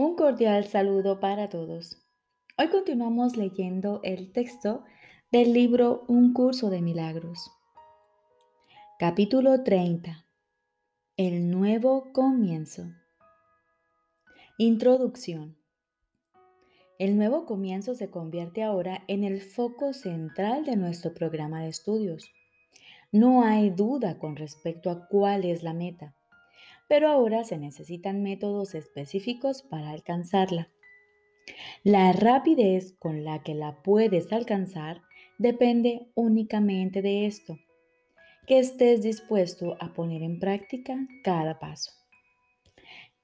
[0.00, 2.00] Un cordial saludo para todos.
[2.56, 4.84] Hoy continuamos leyendo el texto
[5.32, 7.50] del libro Un curso de milagros.
[9.00, 10.24] Capítulo 30.
[11.16, 12.84] El nuevo comienzo.
[14.56, 15.56] Introducción.
[17.00, 22.30] El nuevo comienzo se convierte ahora en el foco central de nuestro programa de estudios.
[23.10, 26.14] No hay duda con respecto a cuál es la meta
[26.88, 30.70] pero ahora se necesitan métodos específicos para alcanzarla.
[31.84, 35.02] La rapidez con la que la puedes alcanzar
[35.38, 37.58] depende únicamente de esto,
[38.46, 41.92] que estés dispuesto a poner en práctica cada paso.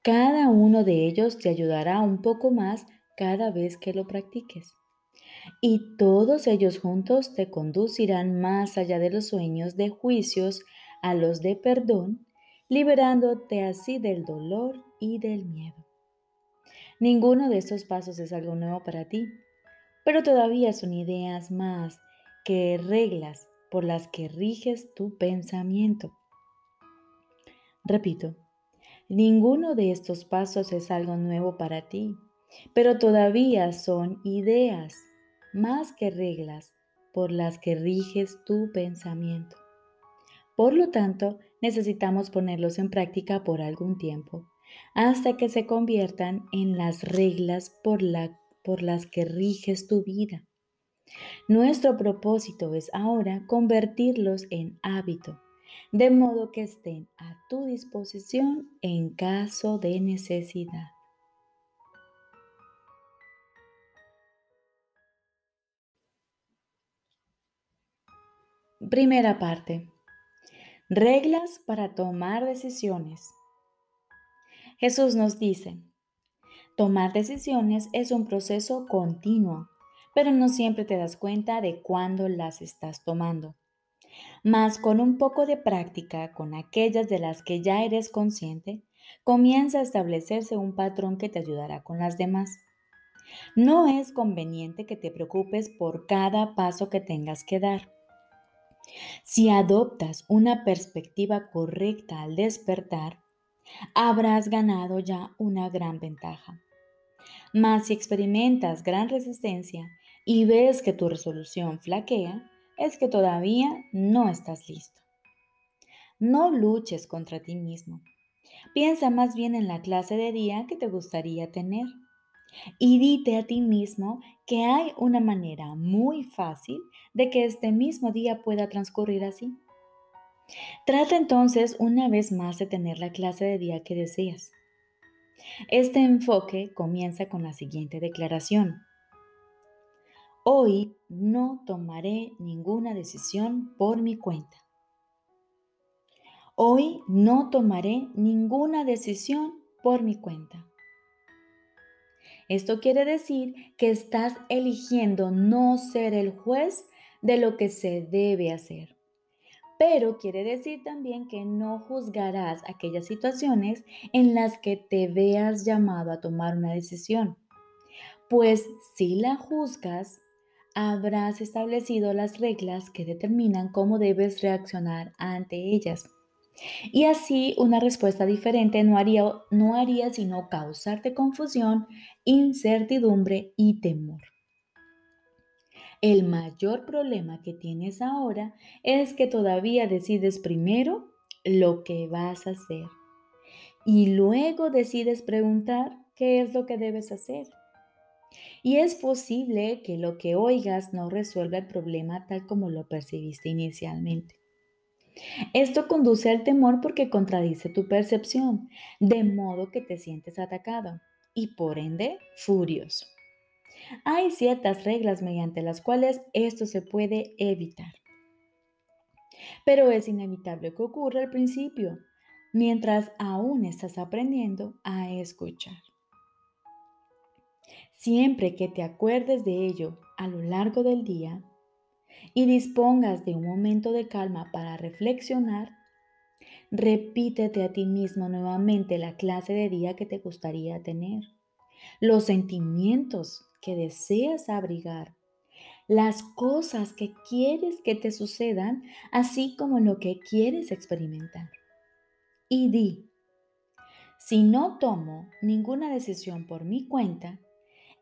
[0.01, 2.85] Cada uno de ellos te ayudará un poco más
[3.17, 4.75] cada vez que lo practiques.
[5.61, 10.63] Y todos ellos juntos te conducirán más allá de los sueños de juicios
[11.01, 12.25] a los de perdón
[12.67, 15.85] liberándote así del dolor y del miedo.
[16.99, 19.27] Ninguno de estos pasos es algo nuevo para ti,
[20.03, 21.99] pero todavía son ideas más
[22.43, 26.13] que reglas por las que riges tu pensamiento.
[27.83, 28.35] Repito,
[29.09, 32.15] ninguno de estos pasos es algo nuevo para ti,
[32.73, 34.95] pero todavía son ideas
[35.53, 36.73] más que reglas
[37.13, 39.64] por las que riges tu pensamiento.
[40.55, 44.47] Por lo tanto, necesitamos ponerlos en práctica por algún tiempo,
[44.93, 50.45] hasta que se conviertan en las reglas por, las que riges tu vida.
[51.47, 55.41] Nuestro propósito es ahora convertirlos en hábito,
[55.91, 60.91] de modo que estén a tu disposición en caso de necesidad.
[68.89, 69.94] Primera parte.
[70.89, 73.31] Reglas para tomar decisiones.
[74.77, 75.79] Jesús nos dice,
[76.77, 79.67] tomar decisiones es un proceso continuo,
[80.13, 83.55] pero no siempre te das cuenta de cuándo las estás tomando.
[84.43, 88.83] Mas con un poco de práctica con aquellas de las que ya eres consciente,
[89.23, 92.59] comienza a establecerse un patrón que te ayudará con las demás.
[93.55, 97.94] No es conveniente que te preocupes por cada paso que tengas que dar.
[99.23, 103.19] Si adoptas una perspectiva correcta al despertar,
[103.93, 106.61] habrás ganado ya una gran ventaja.
[107.53, 109.89] Mas si experimentas gran resistencia
[110.25, 115.01] y ves que tu resolución flaquea, es que todavía no estás listo.
[116.19, 118.01] No luches contra ti mismo.
[118.73, 121.85] Piensa más bien en la clase de día que te gustaría tener
[122.79, 126.79] y dite a ti mismo que hay una manera muy fácil
[127.13, 129.57] de que este mismo día pueda transcurrir así.
[130.85, 134.51] Trata entonces una vez más de tener la clase de día que deseas.
[135.69, 138.81] Este enfoque comienza con la siguiente declaración.
[140.43, 144.57] Hoy no tomaré ninguna decisión por mi cuenta.
[146.55, 150.65] Hoy no tomaré ninguna decisión por mi cuenta.
[152.47, 156.87] Esto quiere decir que estás eligiendo no ser el juez
[157.21, 158.95] de lo que se debe hacer.
[159.77, 166.11] Pero quiere decir también que no juzgarás aquellas situaciones en las que te veas llamado
[166.11, 167.35] a tomar una decisión.
[168.29, 170.21] Pues si la juzgas,
[170.75, 176.14] habrás establecido las reglas que determinan cómo debes reaccionar ante ellas.
[176.91, 181.87] Y así una respuesta diferente no haría, no haría sino causarte confusión,
[182.23, 184.21] incertidumbre y temor.
[186.01, 191.11] El mayor problema que tienes ahora es que todavía decides primero
[191.43, 192.85] lo que vas a hacer
[193.85, 197.47] y luego decides preguntar qué es lo que debes hacer.
[198.63, 203.49] Y es posible que lo que oigas no resuelva el problema tal como lo percibiste
[203.49, 204.35] inicialmente.
[205.53, 208.69] Esto conduce al temor porque contradice tu percepción,
[208.99, 210.99] de modo que te sientes atacado
[211.33, 213.05] y por ende furioso.
[214.03, 217.93] Hay ciertas reglas mediante las cuales esto se puede evitar.
[219.65, 221.99] Pero es inevitable que ocurra al principio,
[222.53, 225.81] mientras aún estás aprendiendo a escuchar.
[227.93, 231.41] Siempre que te acuerdes de ello a lo largo del día,
[232.33, 235.69] y dispongas de un momento de calma para reflexionar,
[236.71, 241.23] repítete a ti mismo nuevamente la clase de día que te gustaría tener,
[241.99, 245.15] los sentimientos que deseas abrigar,
[245.87, 251.49] las cosas que quieres que te sucedan, así como lo que quieres experimentar.
[252.49, 253.09] Y di,
[254.17, 257.39] Si no tomo ninguna decisión por mi cuenta,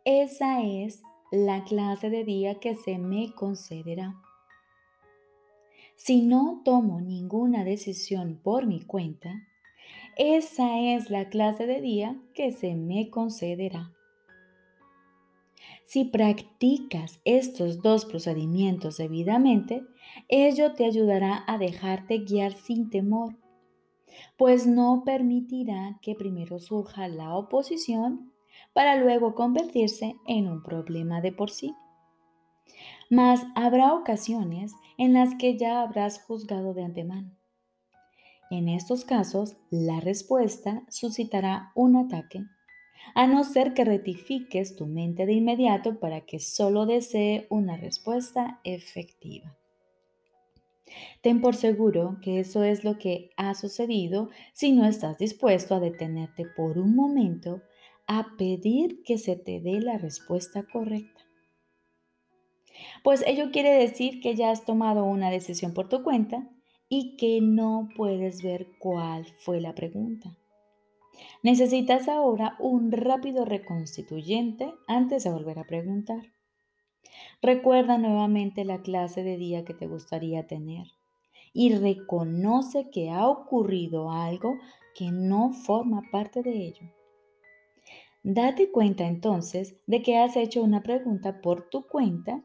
[0.05, 1.01] esa es
[1.35, 4.21] la clase de día que se me concederá.
[5.95, 9.41] Si no tomo ninguna decisión por mi cuenta,
[10.15, 13.91] esa es la clase de día que se me concederá.
[15.85, 19.83] Si practicas estos dos procedimientos debidamente,
[20.27, 23.35] ello te ayudará a dejarte guiar sin temor,
[24.37, 28.32] pues no permitirá que primero surja la oposición
[28.73, 31.75] para luego convertirse en un problema de por sí.
[33.09, 37.31] Mas habrá ocasiones en las que ya habrás juzgado de antemano.
[38.49, 42.45] En estos casos, la respuesta suscitará un ataque
[43.15, 48.59] a no ser que rectifiques tu mente de inmediato para que solo desee una respuesta
[48.63, 49.57] efectiva.
[51.21, 55.79] Ten por seguro que eso es lo que ha sucedido si no estás dispuesto a
[55.79, 57.61] detenerte por un momento
[58.07, 61.21] a pedir que se te dé la respuesta correcta.
[63.03, 66.49] Pues ello quiere decir que ya has tomado una decisión por tu cuenta
[66.89, 70.37] y que no puedes ver cuál fue la pregunta.
[71.43, 76.21] Necesitas ahora un rápido reconstituyente antes de volver a preguntar.
[77.41, 80.87] Recuerda nuevamente la clase de día que te gustaría tener
[81.53, 84.57] y reconoce que ha ocurrido algo
[84.95, 86.87] que no forma parte de ello.
[88.23, 92.41] Date cuenta entonces de que has hecho una pregunta por tu cuenta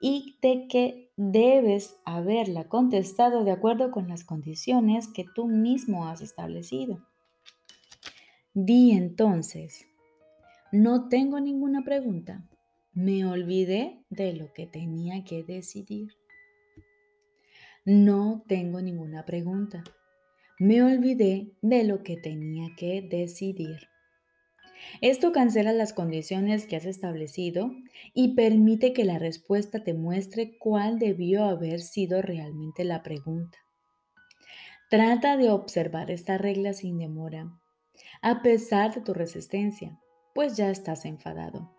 [0.00, 6.22] y de que debes haberla contestado de acuerdo con las condiciones que tú mismo has
[6.22, 7.04] establecido.
[8.54, 9.86] Di entonces,
[10.70, 12.48] no tengo ninguna pregunta.
[12.92, 16.12] Me olvidé de lo que tenía que decidir.
[17.84, 19.82] No tengo ninguna pregunta.
[20.58, 23.91] Me olvidé de lo que tenía que decidir.
[25.00, 27.72] Esto cancela las condiciones que has establecido
[28.14, 33.58] y permite que la respuesta te muestre cuál debió haber sido realmente la pregunta.
[34.90, 37.58] Trata de observar esta regla sin demora
[38.20, 39.98] a pesar de tu resistencia,
[40.34, 41.70] pues ya estás enfadado.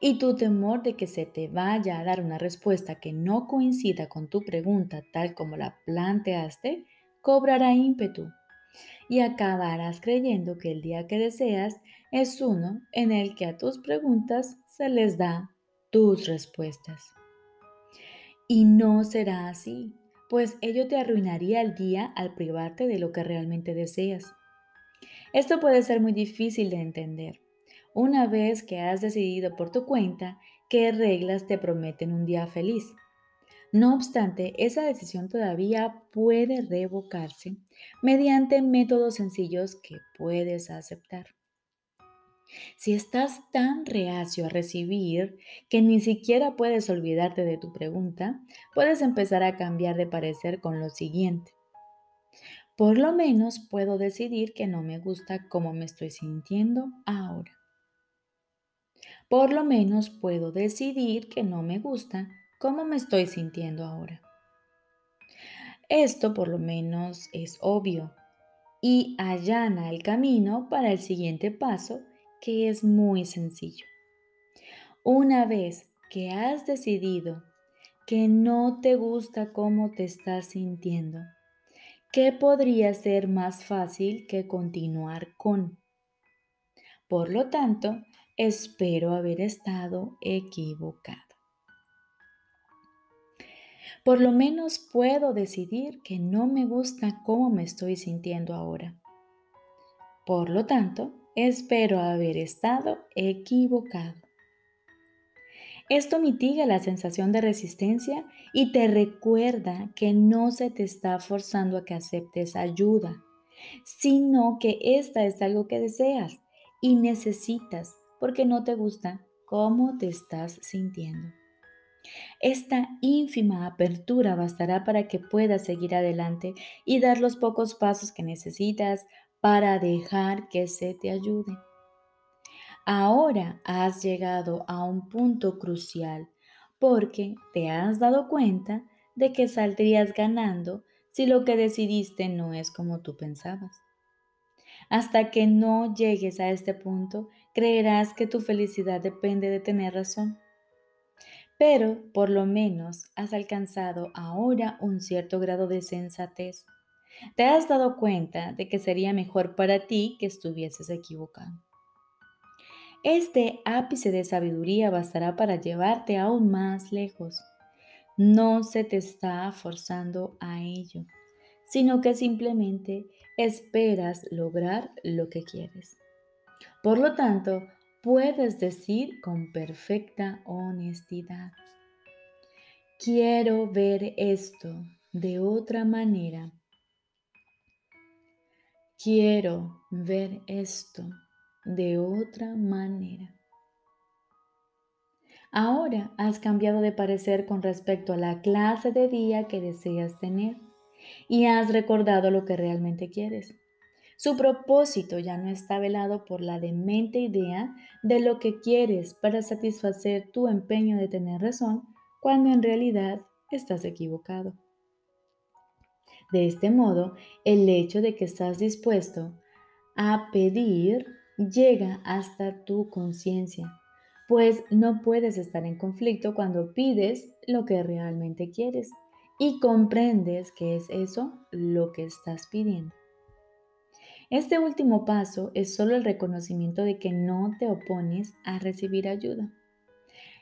[0.00, 4.08] Y tu temor de que se te vaya a dar una respuesta que no coincida
[4.08, 6.86] con tu pregunta tal como la planteaste,
[7.20, 8.30] cobrará ímpetu
[9.08, 11.80] y acabarás creyendo que el día que deseas
[12.16, 15.50] es uno en el que a tus preguntas se les da
[15.90, 17.12] tus respuestas.
[18.48, 19.92] Y no será así,
[20.30, 24.34] pues ello te arruinaría el día al privarte de lo que realmente deseas.
[25.34, 27.40] Esto puede ser muy difícil de entender.
[27.92, 30.38] Una vez que has decidido por tu cuenta
[30.70, 32.94] qué reglas te prometen un día feliz.
[33.72, 37.58] No obstante, esa decisión todavía puede revocarse
[38.02, 41.35] mediante métodos sencillos que puedes aceptar.
[42.76, 45.38] Si estás tan reacio a recibir
[45.68, 48.40] que ni siquiera puedes olvidarte de tu pregunta,
[48.74, 51.52] puedes empezar a cambiar de parecer con lo siguiente.
[52.76, 57.52] Por lo menos puedo decidir que no me gusta cómo me estoy sintiendo ahora.
[59.28, 62.28] Por lo menos puedo decidir que no me gusta
[62.58, 64.20] cómo me estoy sintiendo ahora.
[65.88, 68.12] Esto por lo menos es obvio
[68.82, 72.00] y allana el camino para el siguiente paso
[72.40, 73.86] que es muy sencillo.
[75.02, 77.42] Una vez que has decidido
[78.06, 81.20] que no te gusta cómo te estás sintiendo,
[82.12, 85.78] ¿qué podría ser más fácil que continuar con?
[87.08, 87.98] Por lo tanto,
[88.36, 91.20] espero haber estado equivocado.
[94.04, 98.96] Por lo menos puedo decidir que no me gusta cómo me estoy sintiendo ahora.
[100.24, 104.14] Por lo tanto, espero haber estado equivocado.
[105.88, 111.76] Esto mitiga la sensación de resistencia y te recuerda que no se te está forzando
[111.76, 113.22] a que aceptes ayuda,
[113.84, 116.40] sino que esta es algo que deseas
[116.80, 121.28] y necesitas porque no te gusta cómo te estás sintiendo.
[122.40, 128.22] Esta ínfima apertura bastará para que puedas seguir adelante y dar los pocos pasos que
[128.22, 129.06] necesitas
[129.40, 131.56] para dejar que se te ayude.
[132.84, 136.28] Ahora has llegado a un punto crucial
[136.78, 142.70] porque te has dado cuenta de que saldrías ganando si lo que decidiste no es
[142.70, 143.80] como tú pensabas.
[144.88, 150.38] Hasta que no llegues a este punto, creerás que tu felicidad depende de tener razón.
[151.58, 156.66] Pero por lo menos has alcanzado ahora un cierto grado de sensatez,
[157.34, 161.52] Te has dado cuenta de que sería mejor para ti que estuvieses equivocado.
[163.02, 167.40] Este ápice de sabiduría bastará para llevarte aún más lejos.
[168.16, 171.04] No se te está forzando a ello,
[171.68, 173.06] sino que simplemente
[173.36, 175.96] esperas lograr lo que quieres.
[176.82, 177.62] Por lo tanto,
[178.02, 181.52] puedes decir con perfecta honestidad,
[182.98, 186.52] quiero ver esto de otra manera.
[189.06, 191.04] Quiero ver esto
[191.64, 193.36] de otra manera.
[195.52, 200.56] Ahora has cambiado de parecer con respecto a la clase de día que deseas tener
[201.28, 203.54] y has recordado lo que realmente quieres.
[204.16, 209.40] Su propósito ya no está velado por la demente idea de lo que quieres para
[209.42, 211.84] satisfacer tu empeño de tener razón
[212.20, 213.20] cuando en realidad
[213.52, 214.54] estás equivocado.
[216.32, 217.14] De este modo,
[217.44, 219.32] el hecho de que estás dispuesto
[219.94, 221.06] a pedir
[221.36, 223.80] llega hasta tu conciencia,
[224.28, 228.90] pues no puedes estar en conflicto cuando pides lo que realmente quieres
[229.38, 232.94] y comprendes que es eso lo que estás pidiendo.
[234.28, 239.52] Este último paso es solo el reconocimiento de que no te opones a recibir ayuda.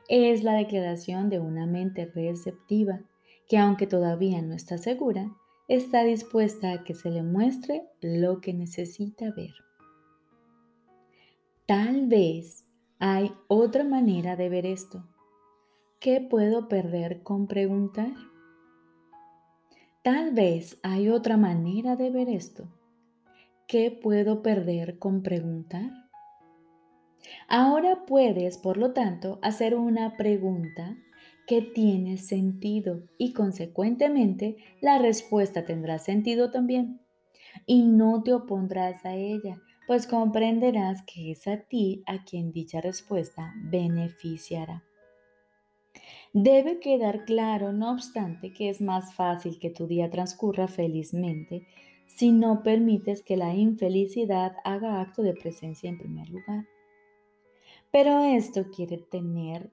[0.09, 3.03] Es la declaración de una mente receptiva
[3.47, 5.31] que aunque todavía no está segura,
[5.69, 9.55] está dispuesta a que se le muestre lo que necesita ver.
[11.67, 12.67] Tal vez
[12.99, 15.05] hay otra manera de ver esto.
[15.99, 18.13] ¿Qué puedo perder con preguntar?
[20.03, 22.69] Tal vez hay otra manera de ver esto.
[23.67, 25.91] ¿Qué puedo perder con preguntar?
[27.49, 30.99] Ahora puedes, por lo tanto, hacer una pregunta
[31.47, 37.01] que tiene sentido y consecuentemente la respuesta tendrá sentido también.
[37.67, 42.81] Y no te opondrás a ella, pues comprenderás que es a ti a quien dicha
[42.81, 44.83] respuesta beneficiará.
[46.33, 51.67] Debe quedar claro, no obstante, que es más fácil que tu día transcurra felizmente
[52.07, 56.65] si no permites que la infelicidad haga acto de presencia en primer lugar.
[57.95, 59.73] Pero esto quiere tener,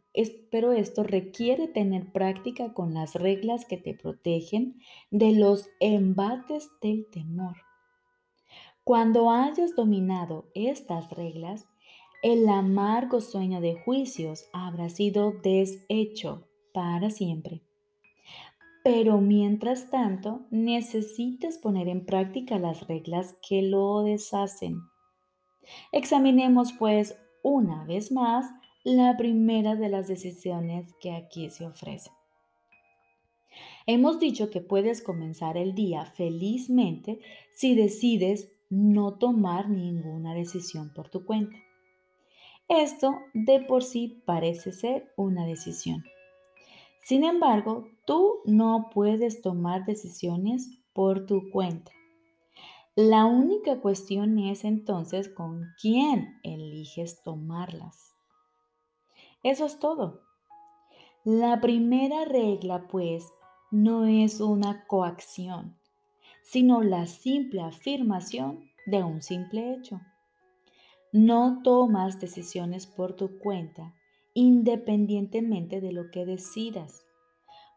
[0.52, 7.08] pero esto requiere tener práctica con las reglas que te protegen de los embates del
[7.10, 7.56] temor.
[8.84, 11.68] Cuando hayas dominado estas reglas,
[12.22, 17.64] el amargo sueño de juicios habrá sido deshecho para siempre.
[18.84, 24.78] Pero mientras tanto, necesitas poner en práctica las reglas que lo deshacen.
[25.92, 28.46] Examinemos pues una vez más
[28.84, 32.12] la primera de las decisiones que aquí se ofrece.
[33.86, 37.20] Hemos dicho que puedes comenzar el día felizmente
[37.54, 41.58] si decides no tomar ninguna decisión por tu cuenta.
[42.68, 46.04] Esto de por sí parece ser una decisión.
[47.04, 51.92] Sin embargo, tú no puedes tomar decisiones por tu cuenta.
[52.98, 58.14] La única cuestión es entonces con quién eliges tomarlas.
[59.44, 60.24] Eso es todo.
[61.24, 63.32] La primera regla, pues,
[63.72, 65.78] no es una coacción,
[66.44, 70.02] sino la simple afirmación de un simple hecho.
[71.14, 73.96] No tomas decisiones por tu cuenta
[74.34, 77.06] independientemente de lo que decidas,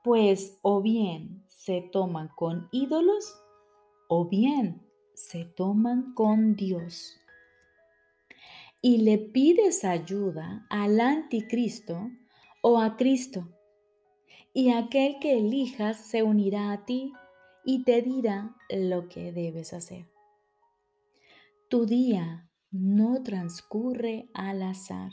[0.02, 3.32] pues o bien se toman con ídolos
[4.08, 4.83] o bien
[5.14, 7.20] se toman con Dios.
[8.82, 12.10] Y le pides ayuda al anticristo
[12.60, 13.48] o a Cristo.
[14.52, 17.12] Y aquel que elijas se unirá a ti
[17.64, 20.06] y te dirá lo que debes hacer.
[21.68, 25.10] Tu día no transcurre al azar.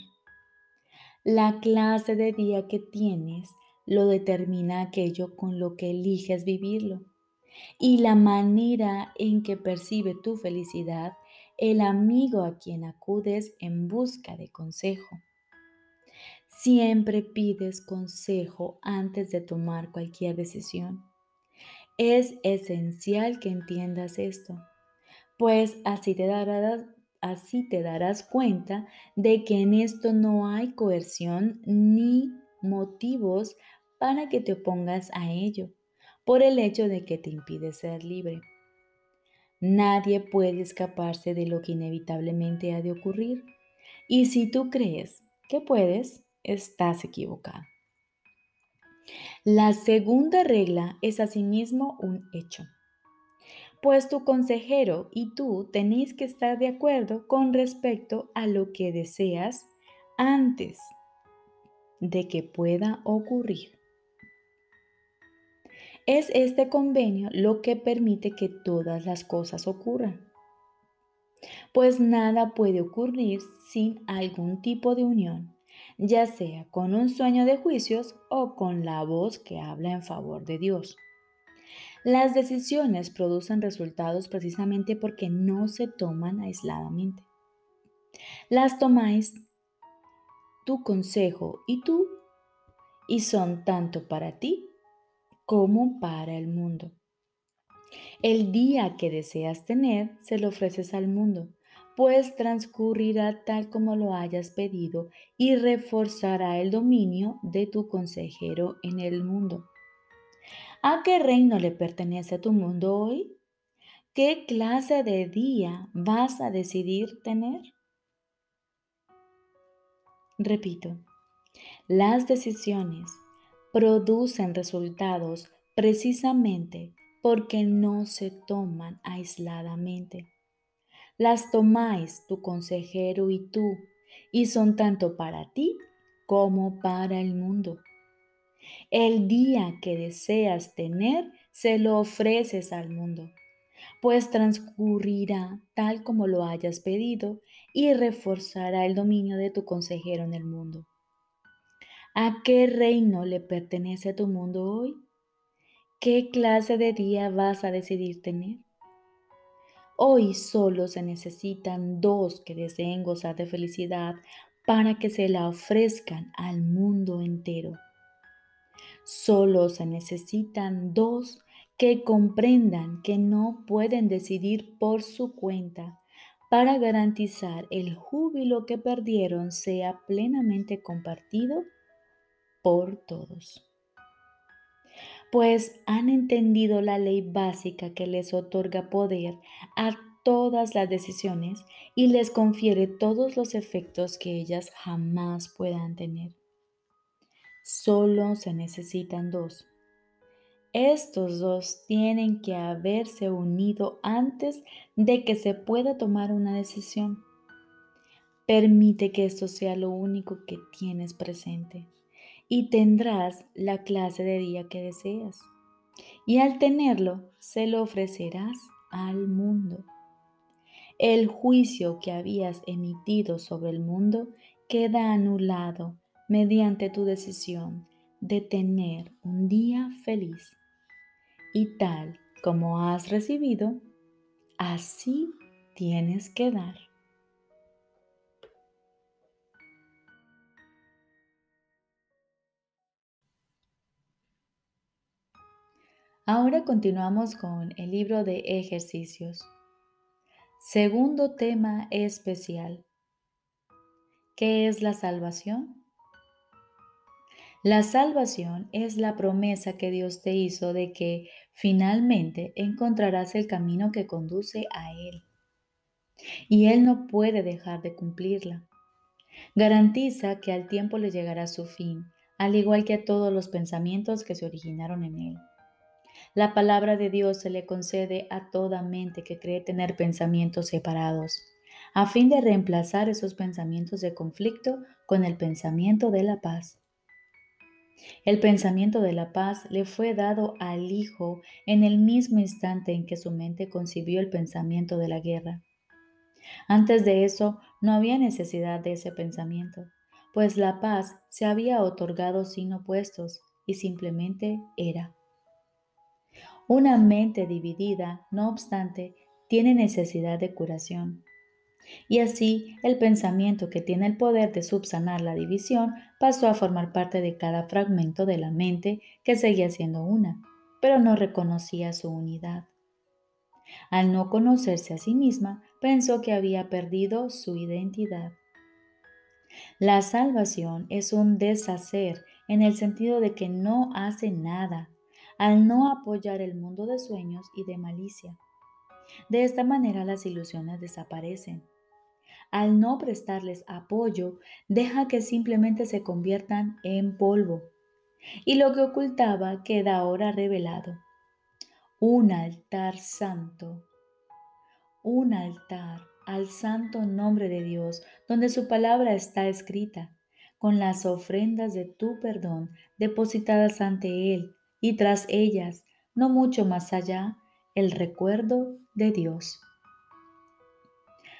[1.23, 3.49] La clase de día que tienes
[3.85, 7.10] lo determina aquello con lo que eliges vivirlo
[7.79, 11.13] y la manera en que percibe tu felicidad
[11.57, 15.17] el amigo a quien acudes en busca de consejo.
[16.47, 21.03] Siempre pides consejo antes de tomar cualquier decisión.
[21.97, 24.59] Es esencial que entiendas esto,
[25.37, 26.85] pues así te darás,
[27.21, 32.31] Así te darás cuenta de que en esto no hay coerción ni
[32.63, 33.55] motivos
[33.99, 35.69] para que te opongas a ello,
[36.31, 38.39] por el hecho de que te impide ser libre.
[39.59, 43.43] Nadie puede escaparse de lo que inevitablemente ha de ocurrir.
[44.07, 47.65] Y si tú crees que puedes, estás equivocado.
[49.43, 52.63] La segunda regla es asimismo un hecho.
[53.81, 58.93] Pues tu consejero y tú tenéis que estar de acuerdo con respecto a lo que
[58.93, 59.67] deseas
[60.17, 60.79] antes
[61.99, 63.80] de que pueda ocurrir.
[66.07, 70.27] Es este convenio lo que permite que todas las cosas ocurran.
[71.73, 73.39] Pues nada puede ocurrir
[73.69, 75.55] sin algún tipo de unión,
[75.99, 80.43] ya sea con un sueño de juicios o con la voz que habla en favor
[80.43, 80.97] de Dios.
[82.03, 87.23] Las decisiones producen resultados precisamente porque no se toman aisladamente.
[88.49, 89.35] Las tomáis
[90.65, 92.07] tu consejo y tú,
[93.07, 94.70] y son tanto para ti
[95.51, 96.93] como para el mundo.
[98.21, 101.49] El día que deseas tener, se lo ofreces al mundo,
[101.97, 109.01] pues transcurrirá tal como lo hayas pedido y reforzará el dominio de tu consejero en
[109.01, 109.65] el mundo.
[110.83, 113.35] ¿A qué reino le pertenece tu mundo hoy?
[114.13, 117.73] ¿Qué clase de día vas a decidir tener?
[120.37, 120.97] Repito,
[121.89, 123.11] las decisiones
[123.71, 130.27] producen resultados precisamente porque no se toman aisladamente.
[131.17, 133.77] Las tomáis tu consejero y tú,
[134.31, 135.77] y son tanto para ti
[136.25, 137.79] como para el mundo.
[138.89, 143.31] El día que deseas tener, se lo ofreces al mundo,
[144.01, 147.41] pues transcurrirá tal como lo hayas pedido
[147.73, 150.85] y reforzará el dominio de tu consejero en el mundo.
[152.13, 154.95] ¿A qué reino le pertenece tu mundo hoy?
[156.01, 158.57] ¿Qué clase de día vas a decidir tener?
[159.95, 164.15] Hoy solo se necesitan dos que deseen gozar de felicidad
[164.67, 167.71] para que se la ofrezcan al mundo entero.
[169.05, 171.39] Solo se necesitan dos
[171.77, 176.01] que comprendan que no pueden decidir por su cuenta
[176.49, 181.63] para garantizar el júbilo que perdieron sea plenamente compartido
[182.61, 183.65] por todos.
[185.31, 189.35] Pues han entendido la ley básica que les otorga poder
[189.77, 196.35] a todas las decisiones y les confiere todos los efectos que ellas jamás puedan tener.
[197.63, 199.65] Solo se necesitan dos.
[200.73, 204.63] Estos dos tienen que haberse unido antes
[204.95, 207.23] de que se pueda tomar una decisión.
[208.45, 211.87] Permite que esto sea lo único que tienes presente
[212.53, 215.39] y tendrás la clase de día que deseas.
[216.25, 218.57] Y al tenerlo, se lo ofrecerás
[218.91, 219.85] al mundo.
[220.99, 224.27] El juicio que habías emitido sobre el mundo
[224.67, 225.95] queda anulado
[226.27, 227.87] mediante tu decisión
[228.19, 230.57] de tener un día feliz.
[231.53, 233.79] Y tal como has recibido,
[234.57, 235.31] así
[235.73, 236.90] tienes que dar.
[246.27, 249.43] Ahora continuamos con el libro de ejercicios.
[250.59, 252.85] Segundo tema especial.
[254.37, 255.83] ¿Qué es la salvación?
[257.63, 263.91] La salvación es la promesa que Dios te hizo de que finalmente encontrarás el camino
[263.91, 265.23] que conduce a Él.
[266.47, 268.67] Y Él no puede dejar de cumplirla.
[269.55, 272.05] Garantiza que al tiempo le llegará su fin,
[272.37, 275.37] al igual que a todos los pensamientos que se originaron en Él.
[276.33, 281.41] La palabra de Dios se le concede a toda mente que cree tener pensamientos separados,
[281.93, 286.79] a fin de reemplazar esos pensamientos de conflicto con el pensamiento de la paz.
[288.25, 293.05] El pensamiento de la paz le fue dado al Hijo en el mismo instante en
[293.05, 295.61] que su mente concibió el pensamiento de la guerra.
[296.67, 299.85] Antes de eso no había necesidad de ese pensamiento,
[300.33, 305.13] pues la paz se había otorgado sin opuestos y simplemente era.
[306.73, 309.13] Una mente dividida, no obstante,
[309.49, 311.25] tiene necesidad de curación.
[312.07, 316.93] Y así el pensamiento que tiene el poder de subsanar la división pasó a formar
[316.93, 320.41] parte de cada fragmento de la mente que seguía siendo una,
[320.81, 322.69] pero no reconocía su unidad.
[323.89, 328.31] Al no conocerse a sí misma, pensó que había perdido su identidad.
[329.77, 334.90] La salvación es un deshacer en el sentido de que no hace nada
[335.41, 338.37] al no apoyar el mundo de sueños y de malicia.
[339.27, 341.63] De esta manera las ilusiones desaparecen
[342.51, 347.63] al no prestarles apoyo, deja que simplemente se conviertan en polvo.
[348.45, 350.99] Y lo que ocultaba queda ahora revelado.
[351.99, 353.83] un altar santo,
[355.01, 360.11] un altar al santo nombre de Dios, donde su palabra está escrita,
[360.59, 366.91] con las ofrendas de tu perdón depositadas ante Él y tras ellas, no mucho más
[366.91, 367.37] allá,
[367.75, 369.61] el recuerdo de Dios.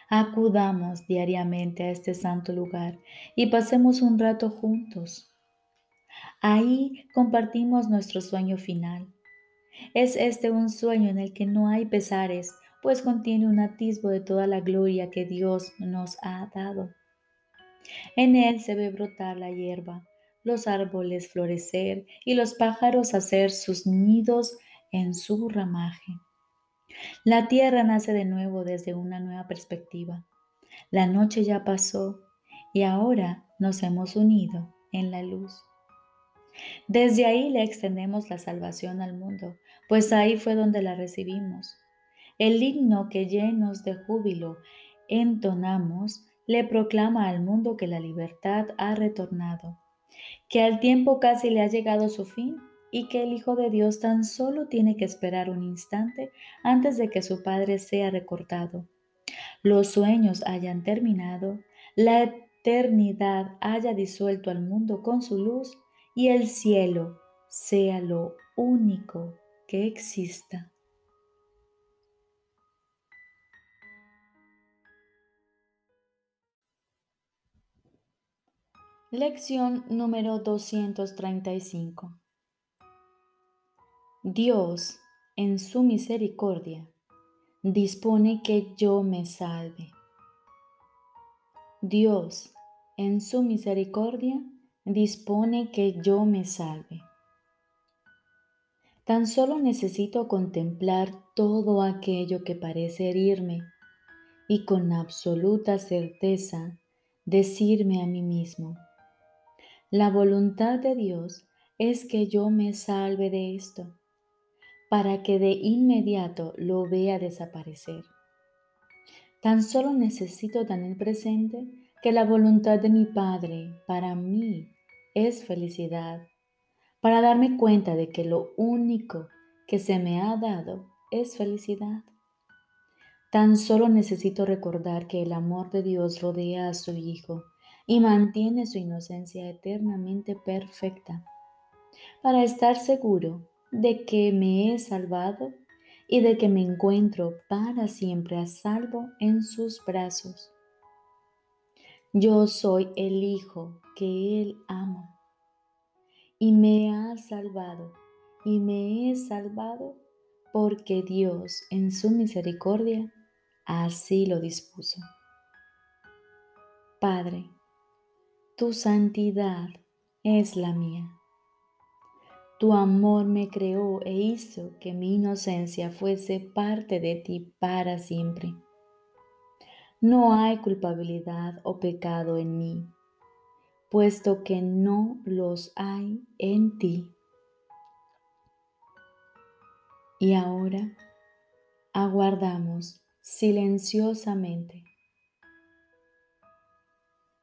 [0.09, 2.99] Acudamos diariamente a este santo lugar
[3.35, 5.33] y pasemos un rato juntos.
[6.41, 9.07] Ahí compartimos nuestro sueño final.
[9.93, 14.19] Es este un sueño en el que no hay pesares, pues contiene un atisbo de
[14.19, 16.89] toda la gloria que Dios nos ha dado.
[18.15, 20.05] En él se ve brotar la hierba,
[20.43, 24.57] los árboles florecer y los pájaros hacer sus nidos
[24.91, 26.13] en su ramaje.
[27.23, 30.25] La tierra nace de nuevo desde una nueva perspectiva.
[30.89, 32.19] La noche ya pasó
[32.73, 35.61] y ahora nos hemos unido en la luz.
[36.87, 39.55] Desde ahí le extendemos la salvación al mundo,
[39.87, 41.77] pues ahí fue donde la recibimos.
[42.37, 44.57] El himno que llenos de júbilo
[45.07, 49.77] entonamos le proclama al mundo que la libertad ha retornado,
[50.49, 52.57] que al tiempo casi le ha llegado su fin
[52.91, 56.31] y que el Hijo de Dios tan solo tiene que esperar un instante
[56.63, 58.85] antes de que su Padre sea recortado.
[59.63, 61.59] Los sueños hayan terminado,
[61.95, 65.77] la eternidad haya disuelto al mundo con su luz
[66.15, 69.35] y el cielo sea lo único
[69.67, 70.70] que exista.
[79.13, 82.17] Lección número 235.
[84.23, 84.99] Dios,
[85.35, 86.87] en su misericordia,
[87.61, 89.91] dispone que yo me salve.
[91.81, 92.53] Dios,
[92.95, 94.41] en su misericordia,
[94.85, 97.01] dispone que yo me salve.
[99.03, 103.59] Tan solo necesito contemplar todo aquello que parece herirme
[104.47, 106.79] y con absoluta certeza
[107.25, 108.77] decirme a mí mismo,
[109.93, 111.45] la voluntad de Dios
[111.77, 113.93] es que yo me salve de esto,
[114.89, 118.05] para que de inmediato lo vea desaparecer.
[119.41, 121.67] Tan solo necesito tener presente
[122.01, 124.69] que la voluntad de mi Padre para mí
[125.13, 126.21] es felicidad,
[127.01, 129.27] para darme cuenta de que lo único
[129.67, 132.05] que se me ha dado es felicidad.
[133.29, 137.43] Tan solo necesito recordar que el amor de Dios rodea a su Hijo
[137.91, 141.25] y mantiene su inocencia eternamente perfecta,
[142.21, 145.51] para estar seguro de que me he salvado
[146.07, 150.53] y de que me encuentro para siempre a salvo en sus brazos.
[152.13, 155.13] Yo soy el Hijo que Él ama
[156.39, 157.91] y me ha salvado
[158.45, 159.97] y me he salvado
[160.53, 163.13] porque Dios en su misericordia
[163.65, 165.01] así lo dispuso.
[167.01, 167.49] Padre,
[168.61, 169.69] tu santidad
[170.23, 171.09] es la mía.
[172.59, 178.53] Tu amor me creó e hizo que mi inocencia fuese parte de ti para siempre.
[179.99, 182.85] No hay culpabilidad o pecado en mí,
[183.89, 187.09] puesto que no los hay en ti.
[190.19, 190.95] Y ahora
[191.93, 194.90] aguardamos silenciosamente